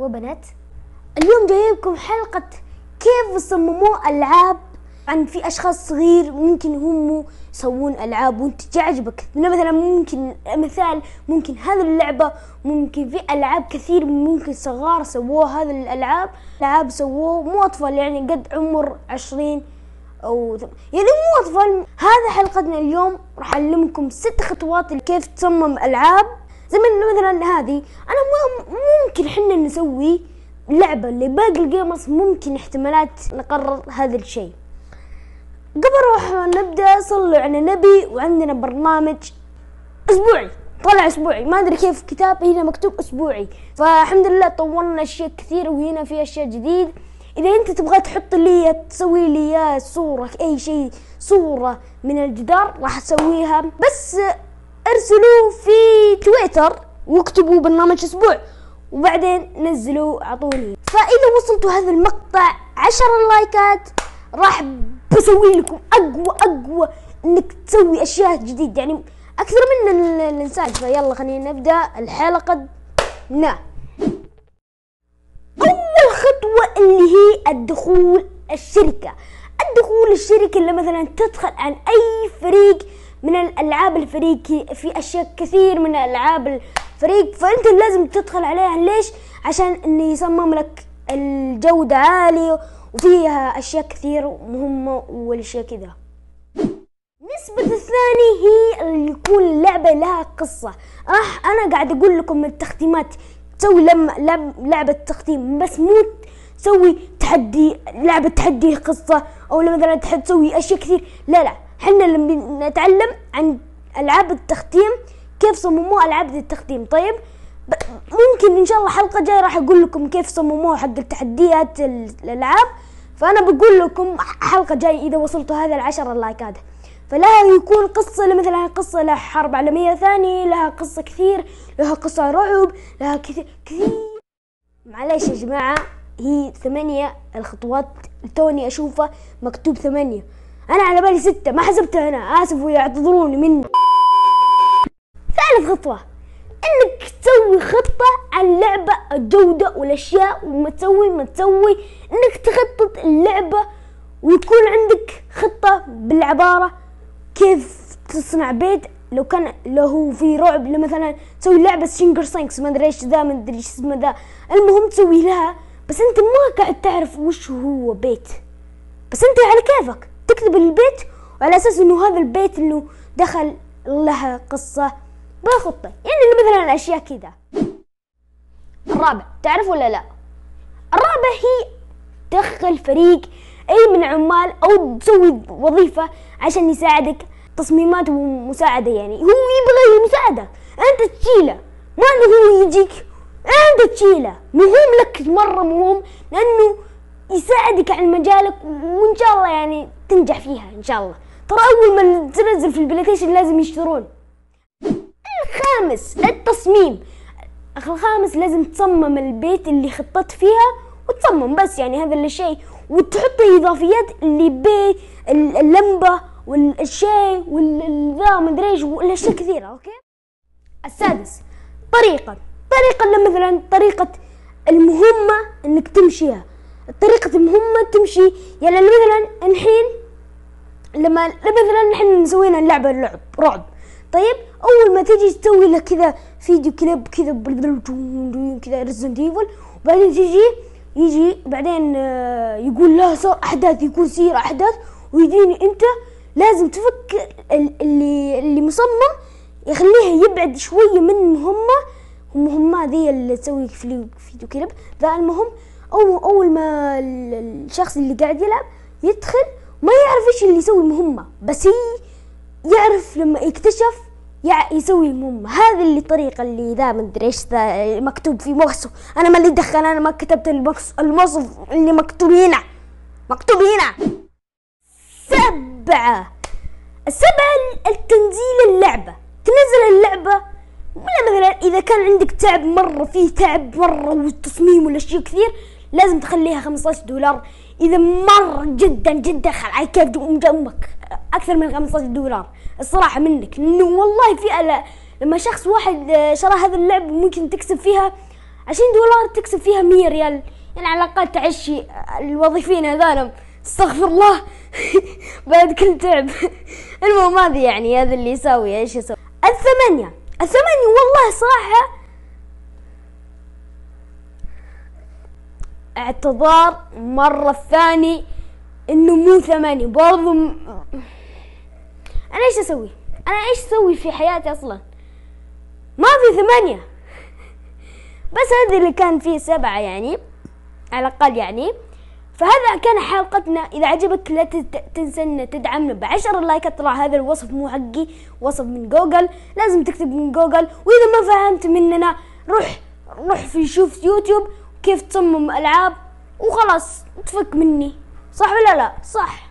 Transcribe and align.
وبنات 0.00 0.46
اليوم 1.18 1.46
جايبكم 1.46 1.96
حلقة 1.96 2.48
كيف 3.00 3.36
يصمموا 3.36 4.08
ألعاب. 4.08 4.56
عن 5.08 5.26
في 5.26 5.46
أشخاص 5.46 5.88
صغير 5.88 6.32
ممكن 6.32 6.74
هم 6.74 7.24
يسوون 7.54 7.92
ألعاب 7.92 8.40
وأنت 8.40 8.62
تعجبك. 8.62 9.24
مثلا 9.36 9.72
ممكن 9.72 10.34
مثال 10.56 11.02
ممكن 11.28 11.58
هذه 11.58 11.80
اللعبة 11.80 12.32
ممكن 12.64 13.08
في 13.10 13.20
ألعاب 13.30 13.64
كثير 13.70 14.04
ممكن 14.04 14.52
صغار 14.52 15.02
سووها 15.02 15.62
هذه 15.62 15.82
الألعاب. 15.82 16.30
ألعاب 16.60 16.90
سووه 16.90 17.42
مو 17.42 17.62
أطفال 17.62 17.94
يعني 17.94 18.20
قد 18.20 18.48
عمر 18.52 18.96
عشرين 19.08 19.62
أو 20.24 20.56
يعني 20.92 21.04
مو 21.04 21.46
أطفال. 21.46 21.86
هذا 21.98 22.30
حلقتنا 22.30 22.78
اليوم 22.78 23.18
راح 23.38 23.54
أعلمكم 23.54 24.10
ست 24.10 24.40
خطوات 24.42 24.92
كيف 24.94 25.26
تصمم 25.26 25.78
ألعاب. 25.78 26.26
زي 26.70 26.78
مثلا 27.14 27.44
هذه 27.44 27.82
مو- 28.08 28.76
ممكن 29.06 29.28
حنا 29.28 29.56
نسوي 29.56 30.20
لعبة 30.68 31.10
لباقي 31.10 31.60
الجيمرز 31.60 32.08
ممكن 32.08 32.56
احتمالات 32.56 33.10
نقرر 33.32 33.82
هذا 33.92 34.16
الشيء. 34.16 34.52
قبل 35.74 36.00
روح 36.14 36.32
نبدأ 36.46 37.00
صلوا 37.00 37.38
على 37.38 37.60
نبي 37.60 38.06
وعندنا 38.12 38.52
برنامج 38.52 39.16
أسبوعي 40.10 40.50
طلع 40.84 41.06
أسبوعي. 41.06 41.44
ما 41.44 41.60
أدري 41.60 41.76
كيف 41.76 42.02
كتاب 42.02 42.44
هنا 42.44 42.62
مكتوب 42.62 42.92
أسبوعي. 43.00 43.48
فالحمد 43.76 44.26
لله 44.26 44.48
طورنا 44.48 45.02
أشياء 45.02 45.30
كثير 45.38 45.70
وهنا 45.70 46.04
في 46.04 46.22
أشياء 46.22 46.46
جديد. 46.46 46.88
إذا 47.38 47.50
أنت 47.50 47.70
تبغى 47.70 48.00
تحط 48.00 48.34
لي 48.34 48.84
تسوي 48.90 49.28
لي 49.28 49.80
صورة 49.80 50.30
أي 50.40 50.58
شيء 50.58 50.90
صورة 51.18 51.78
من 52.04 52.24
الجدار 52.24 52.74
راح 52.82 52.96
أسويها. 52.96 53.60
بس 53.60 54.16
ارسلوا 54.94 55.50
في 55.64 56.16
تويتر 56.24 56.80
واكتبوا 57.06 57.60
برنامج 57.60 58.04
أسبوع 58.04 58.40
وبعدين 58.92 59.52
نزلوا 59.68 60.24
اعطوني 60.24 60.76
فإذا 60.82 61.36
وصلتوا 61.36 61.70
هذا 61.70 61.90
المقطع 61.90 62.52
عشر 62.76 63.04
لايكات 63.30 63.88
راح 64.34 64.64
بسوي 65.16 65.52
لكم 65.54 65.78
أقوى 65.92 66.36
أقوى 66.40 66.88
إنك 67.24 67.52
تسوي 67.66 68.02
أشياء 68.02 68.36
جديدة. 68.36 68.80
يعني 68.80 69.02
أكثر 69.38 69.56
من 69.84 69.90
ال- 69.90 70.20
الإنسان. 70.20 70.72
فيلا 70.72 71.14
خلينا 71.14 71.52
نبدأ 71.52 71.90
الحلقة 71.98 72.66
نا. 73.30 73.58
أول 75.60 76.10
خطوة 76.12 76.84
اللي 76.84 77.02
هي 77.02 77.52
الدخول 77.52 78.26
الشركة. 78.52 79.14
الدخول 79.70 80.12
الشركة 80.12 80.58
اللي 80.58 80.72
مثلا 80.72 81.08
تدخل 81.16 81.48
عن 81.56 81.72
أي 81.72 82.30
فريق 82.40 82.86
من 83.22 83.36
الألعاب 83.36 83.96
الفريق 83.96 84.72
في 84.72 84.98
أشياء 84.98 85.32
كثير 85.36 85.78
من 85.80 85.96
العاب 85.96 86.60
الفريق 86.96 87.34
فأنت 87.34 87.66
لازم 87.80 88.06
تدخل 88.06 88.44
عليها. 88.44 88.76
ليش؟ 88.76 89.12
عشان 89.44 89.72
انه 89.84 90.12
يصمم 90.12 90.54
لك 90.54 90.86
الجودة 91.10 91.96
عالية 91.96 92.60
وفيها 92.94 93.58
أشياء 93.58 93.88
كثير 93.88 94.28
مهمة 94.28 95.02
والأشياء 95.08 95.64
كذا. 95.64 95.90
النسبة 96.56 97.74
الثانية 97.74 98.32
هي 98.44 98.80
اللي 98.88 99.10
يكون 99.10 99.42
اللعبة 99.42 99.90
لها 99.90 100.22
قصة. 100.22 100.74
راح 101.08 101.46
أنا 101.46 101.72
قاعد 101.72 101.92
أقول 101.92 102.18
لكم 102.18 102.44
التختيمات 102.44 103.14
تسوي 103.58 103.82
لما 103.82 104.12
لعب 104.18 104.66
لعبة 104.66 104.92
تختيم 104.92 105.58
بس 105.58 105.80
مو 105.80 105.90
تسوي 106.58 106.98
تحدي 107.20 107.76
لعبة 107.94 108.28
تحدي 108.28 108.74
قصة 108.74 109.22
أو 109.52 109.60
مثلا 109.62 109.94
تحب 109.94 110.22
تسوي 110.22 110.58
أشياء 110.58 110.80
كثير. 110.80 111.04
لا 111.28 111.44
لا. 111.44 111.52
حنا 111.80 112.04
لما 112.04 112.68
نتعلم 112.68 113.10
عن 113.34 113.58
ألعاب 113.98 114.30
التختيم 114.30 114.90
كيف 115.40 115.56
صمموا 115.56 116.04
ألعاب 116.04 116.34
التختيم؟ 116.34 116.84
طيب 116.84 117.14
ممكن 118.10 118.56
إن 118.56 118.66
شاء 118.66 118.78
الله 118.78 118.90
حلقة 118.90 119.20
جاية 119.24 119.40
راح 119.40 119.56
أقول 119.56 119.82
لكم 119.82 120.08
كيف 120.10 120.28
صمموها 120.28 120.76
حق 120.76 120.98
التحديات 120.98 121.80
ال- 121.80 122.14
الألعاب. 122.24 122.66
فأنا 123.16 123.40
بقول 123.40 123.78
لكم 123.78 124.16
حلقة 124.40 124.74
جاية 124.74 125.06
إذا 125.08 125.16
وصلتوا 125.16 125.56
هذا 125.56 125.74
العشر 125.74 126.12
اللايكات 126.12 126.54
فلها 127.10 127.44
يكون 127.56 127.86
قصة 127.86 128.34
مثلا 128.34 128.66
قصة 128.66 129.02
لها 129.02 129.14
حرب 129.14 129.54
عالمية 129.54 129.94
ثانية 129.94 130.44
لها 130.44 130.68
قصة 130.68 131.02
كثير 131.02 131.44
لها 131.78 131.94
قصة 131.94 132.30
رعب 132.30 132.72
لها 133.00 133.16
كثير 133.16 133.46
كثير. 133.66 133.88
معليش 134.86 135.28
يا 135.28 135.34
جماعة 135.34 135.74
هي 136.20 136.52
ثمانية 136.64 137.16
الخطوات 137.36 137.86
توني 138.34 138.66
أشوفها 138.66 139.10
مكتوب 139.42 139.78
ثمانية. 139.78 140.22
أنا 140.70 140.82
على 140.82 141.00
بالي 141.00 141.18
ستة 141.18 141.52
ما 141.52 141.62
حسبتها 141.62 142.08
أنا 142.08 142.42
آسف 142.42 142.62
ويعتذروني 142.62 143.36
مني. 143.36 143.64
ثالث 145.36 145.70
خطوة 145.70 146.00
إنك 146.50 147.12
تسوي 147.22 147.60
خطة 147.60 148.04
عن 148.32 148.60
لعبة 148.60 148.92
الجودة 149.12 149.74
والأشياء 149.76 150.46
وما 150.46 150.70
تسوي 150.70 151.08
ما 151.08 151.24
تسوي 151.24 151.72
إنك 152.12 152.36
تخطط 152.44 153.04
اللعبة 153.04 153.58
ويكون 154.22 154.58
عندك 154.68 155.24
خطة 155.34 155.84
بالعبارة 155.88 156.72
كيف 157.34 157.96
تصنع 158.08 158.50
بيت. 158.50 158.86
لو 159.12 159.24
كان 159.24 159.54
لو 159.66 159.86
هو 159.86 160.12
في 160.12 160.36
رعب 160.36 160.68
مثلا 160.68 161.14
تسوي 161.40 161.62
لعبة 161.62 161.86
سينجر 161.86 162.22
سانكس 162.22 162.60
ما 162.60 162.68
أدري 162.68 162.86
إيش 162.86 163.04
ذا 163.04 163.22
ما 163.22 163.32
أدري 163.32 163.56
إيش 163.56 163.66
اسمه 163.66 163.94
ذا. 163.94 164.14
المهم 164.52 164.88
تسوي 164.88 165.22
لها 165.22 165.56
بس 165.88 166.00
أنت 166.00 166.18
ما 166.18 166.54
قاعد 166.58 166.80
تعرف 166.80 167.18
وش 167.18 167.50
هو 167.50 167.92
بيت. 167.92 168.28
بس 169.12 169.24
أنت 169.24 169.38
على 169.40 169.62
كيفك. 169.62 170.09
تكتب 170.30 170.56
البيت 170.56 171.08
وعلى 171.40 171.56
أساس 171.56 171.78
إنه 171.78 172.06
هذا 172.06 172.18
البيت 172.18 172.58
إنه 172.58 172.84
دخل 173.16 173.56
لها 173.86 174.40
قصة 174.50 174.92
بخطة. 175.44 175.92
يعني 176.04 176.20
مثلا 176.40 176.74
أشياء 176.74 176.98
كذا. 176.98 177.32
الرابع 178.90 179.22
تعرف 179.42 179.68
ولا 179.68 179.88
لا؟ 179.90 180.02
الرابع 180.94 181.30
هي 181.34 181.70
تدخل 182.30 182.78
فريق 182.78 183.20
أي 183.70 183.92
من 183.92 184.04
عمال 184.04 184.54
أو 184.64 184.98
تسوي 184.98 185.40
وظيفة 185.48 186.10
عشان 186.40 186.70
يساعدك 186.70 187.26
تصميمات 187.56 188.08
ومساعدة 188.08 188.90
يعني. 188.90 189.14
هو 189.14 189.28
يبغى 189.28 189.98
المساعدة 189.98 190.48
أنت 190.78 191.10
تشيله. 191.12 191.60
ما 191.98 192.04
إنه 192.04 192.56
هو 192.56 192.66
يجيك. 192.66 193.06
أنت 193.46 193.92
تشيله. 193.92 194.36
مهم 194.54 194.90
لك 195.00 195.22
مرة 195.26 195.62
مهم 195.62 196.02
لأنه 196.32 196.76
يساعدك 197.30 197.90
على 197.90 198.06
مجالك 198.06 198.54
وإن 198.64 199.16
شاء 199.16 199.34
الله 199.34 199.48
يعني 199.48 199.88
تنجح 200.08 200.40
فيها 200.40 200.70
إن 200.76 200.82
شاء 200.82 200.98
الله. 201.02 201.14
ترى 201.48 201.58
أول 201.58 201.96
ما 202.04 202.30
تنزل 202.30 202.72
في 202.72 202.78
ال 202.80 203.04
PlayStation 203.04 203.32
لازم 203.34 203.58
يشترون. 203.58 204.08
الخامس 205.44 206.16
التصميم. 206.18 207.00
الخامس 207.76 208.36
لازم 208.36 208.64
تصمم 208.64 209.18
البيت 209.18 209.68
اللي 209.68 209.90
خططت 209.90 210.30
فيها 210.32 210.68
وتصمم 211.08 211.54
بس 211.54 211.78
يعني 211.78 212.02
هذا 212.02 212.14
الشيء 212.14 212.58
وتحط 212.90 213.40
إضافيات 213.56 214.22
اللي 214.22 214.50
بيت 214.50 214.96
ال- 215.28 215.56
اللمبة 215.56 216.20
والشيء 216.46 217.44
والذا 217.48 218.38
مدري 218.40 218.70
إيش 218.70 218.82
والأشياء 218.82 219.32
كثيرة 219.32 219.66
أوكي؟ 219.66 219.90
السادس 220.84 221.40
طريقة. 221.92 222.36
طريقة 222.70 223.28
مثلا 223.30 223.60
طريقة 223.70 224.08
المهمة 224.68 225.34
إنك 225.64 225.88
تمشيها. 225.88 226.44
طريقة 227.00 227.36
المهمة 227.36 227.82
تمشي. 227.92 228.32
يعني 228.62 228.76
مثلا 228.76 229.48
الحين 229.50 229.84
لما 230.94 231.26
مثلا 231.28 231.90
نحن 231.92 232.26
سوينا 232.26 232.58
اللعبة 232.58 232.92
لعب 232.92 233.20
رعب. 233.40 233.62
طيب 234.12 234.36
أول 234.64 234.94
ما 234.94 235.02
تجي 235.02 235.30
تسوي 235.32 235.66
لك 235.66 235.84
كذا 235.84 236.14
فيديو 236.40 236.72
كليب 236.72 237.08
كذا 237.08 237.32
كذا 238.62 238.82
Resident 238.82 239.18
Evil 239.18 239.46
وبعدين 239.84 240.10
تجي 240.12 240.40
يجي 240.96 241.36
بعدين 241.46 241.96
آه، 241.96 242.56
يقول 242.56 242.96
لا 242.96 243.14
صار 243.14 243.38
أحداث 243.44 243.82
يكون 243.82 244.04
يصير 244.06 244.36
أحداث 244.36 244.74
ويجيني 245.12 245.54
أنت 245.62 245.82
لازم 246.36 246.68
تفك 246.68 247.28
ال- 247.52 247.74
اللي 247.82 248.38
اللي 248.38 248.60
مصمم 248.60 249.12
يخليها 249.66 250.24
يبعد 250.24 250.56
شوية 250.56 251.00
من 251.00 251.14
مهمة 251.14 251.78
المهمة 252.34 252.84
ذي 252.84 253.10
اللي 253.10 253.36
تسوي 253.36 253.68
في 253.68 254.06
فيديو 254.18 254.48
كليب. 254.48 254.68
ذا 255.02 255.08
المهم 255.14 255.46
أو 255.92 256.18
أول 256.18 256.50
ما 256.50 256.98
ال- 256.98 257.64
الشخص 257.66 257.96
اللي 257.96 258.14
قاعد 258.14 258.42
يلعب 258.42 258.64
يدخل 259.02 259.38
ما 259.82 259.92
يعرف 259.92 260.24
إيش 260.34 260.42
اللي 260.44 260.56
يسوي 260.56 260.82
المهمة 260.82 261.26
بس 261.42 261.66
هي 261.66 261.72
يعرف 262.76 263.16
لما 263.16 263.40
يكتشف 263.40 263.94
يسوي 264.72 265.06
المهمة 265.06 265.50
هذه 265.50 265.82
اللي 265.82 265.98
الطريقة 265.98 266.42
اللي 266.42 266.74
ذا 266.74 266.92
ما 266.92 267.00
أدري 267.00 267.26
إيش 267.26 267.46
ذا 267.46 268.00
مكتوب 268.00 268.42
في 268.42 268.52
موصف 268.52 268.90
أنا 269.16 269.28
ما 269.28 269.38
اللي 269.38 269.50
دخل 269.50 269.78
أنا 269.78 270.00
ما 270.00 270.10
كتبت 270.10 270.48
الموصف 270.98 271.46
اللي 271.72 271.92
مكتوب 271.92 272.30
هنا. 272.32 272.58
مكتوب 273.30 273.58
هنا. 273.62 274.10
سبعة. 275.30 276.32
السبعة 277.08 277.56
التنزيل 277.86 278.58
اللعبة. 278.74 279.14
تنزل 279.44 279.96
اللعبة 279.96 280.42
ولا 280.94 281.30
مثلا 281.30 281.48
إذا 281.48 281.80
كان 281.80 282.00
عندك 282.12 282.30
تعب 282.30 282.60
مرة 282.64 283.04
فيه 283.04 283.28
تعب 283.34 283.76
مرة 283.76 284.10
والتصميم 284.14 284.86
والأشياء 284.86 285.22
كثير 285.22 285.52
لازم 285.92 286.20
تخليها 286.20 286.60
15 286.60 287.02
دولار. 287.02 287.42
إذا 287.80 287.98
مرة 287.98 288.64
جدا 288.64 289.12
جدا 289.12 289.50
خل 289.50 289.84
كيف 289.84 290.08
جنبك 290.08 290.88
أكثر 291.34 291.56
من 291.56 291.74
15 291.74 292.06
دولار. 292.06 292.46
الصراحة 292.80 293.20
منك. 293.20 293.58
لأنه 293.58 293.84
والله 293.84 294.36
في 294.36 294.82
لما 295.20 295.38
شخص 295.38 295.66
واحد 295.66 296.10
آه، 296.10 296.34
شرى 296.34 296.54
هذا 296.54 296.76
اللعب 296.76 297.12
ممكن 297.12 297.50
تكسب 297.50 297.76
فيها 297.76 298.12
عشرين 298.68 298.88
دولار 298.94 299.34
تكسب 299.34 299.58
فيها 299.58 299.82
مية 299.82 300.08
ريال. 300.08 300.42
يعني 300.76 300.88
على 300.88 301.04
الأقل 301.04 301.32
تعشي 301.32 301.82
الوظيفيين 302.20 302.86
هذول. 302.86 303.30
استغفر 303.66 304.04
الله. 304.04 304.42
بعد 305.46 305.72
كل 305.72 305.98
تعب. 305.98 306.30
المهم 307.04 307.38
هذا 307.38 307.58
يعني 307.58 308.02
هذا 308.02 308.14
اللي 308.14 308.30
يساوي. 308.30 308.78
إيش 308.78 308.96
يسوي 308.96 309.16
الثمانية. 309.44 310.14
الثمانية 310.42 310.86
والله 310.86 311.30
صراحة 311.30 311.99
اعتذار 316.00 316.82
مرة 316.96 317.52
ثاني 317.52 318.24
إنه 318.90 319.16
مو 319.16 319.40
ثمانية 319.40 319.86
برضو 319.86 320.32
م... 320.32 320.56
أنا 322.32 322.44
إيش 322.48 322.58
أسوي؟ 322.58 322.90
أنا 323.28 323.36
إيش 323.36 323.58
أسوي 323.58 323.94
في 323.94 324.12
حياتي 324.12 324.52
أصلا؟ 324.52 324.80
ما 325.98 326.08
في 326.08 326.36
ثمانية. 326.36 326.80
بس 328.32 328.48
هذه 328.68 328.78
اللي 328.78 328.92
كان 328.92 329.18
فيه 329.18 329.38
سبعة 329.38 329.80
يعني 329.80 330.18
على 330.92 331.06
الأقل 331.06 331.36
يعني. 331.36 331.72
فهذا 332.34 332.76
كان 332.82 333.00
حلقتنا. 333.00 333.60
إذا 333.60 333.86
عجبك 333.86 334.30
لا 334.30 334.44
تنسى 334.94 335.22
أن 335.22 335.50
تدعمنا 335.50 335.92
بعشر 335.92 336.40
لايكات 336.40 336.78
طلع 336.78 336.92
هذا 336.92 337.16
الوصف 337.16 337.50
مو 337.50 337.68
حقي 337.68 338.06
وصف 338.40 338.64
من 338.64 338.88
جوجل. 338.88 339.28
لازم 339.56 339.84
تكتب 339.84 340.08
من 340.08 340.32
جوجل. 340.32 340.68
وإذا 340.84 341.06
ما 341.20 341.28
فهمت 341.28 341.66
مننا 341.66 342.16
روح 342.48 342.80
روح 343.18 343.38
في 343.46 343.66
شوف 343.66 344.04
يوتيوب 344.04 344.48
كيف 344.82 345.02
تصمم 345.02 345.50
ألعاب 345.50 345.92
وخلاص 346.38 347.04
تفك 347.26 347.54
مني. 347.54 347.94
صح 348.32 348.46
ولا 348.52 348.76
لا؟ 348.76 348.92
صح. 349.02 349.50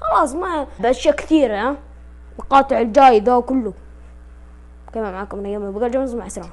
خلاص 0.00 0.34
ما 0.34 0.66
بأشياء 0.80 1.16
كثيرة 1.16 1.56
ها؟ 1.56 1.76
القاطع 2.38 2.80
الجاي 2.80 3.20
ذا 3.20 3.40
كله. 3.40 3.72
كمان 4.92 5.12
معاكم 5.12 5.38
من 5.38 5.46
أيام 5.46 5.72
بقى 5.72 5.90
جمز 5.90 6.14
مع 6.14 6.26
السلامة 6.26 6.50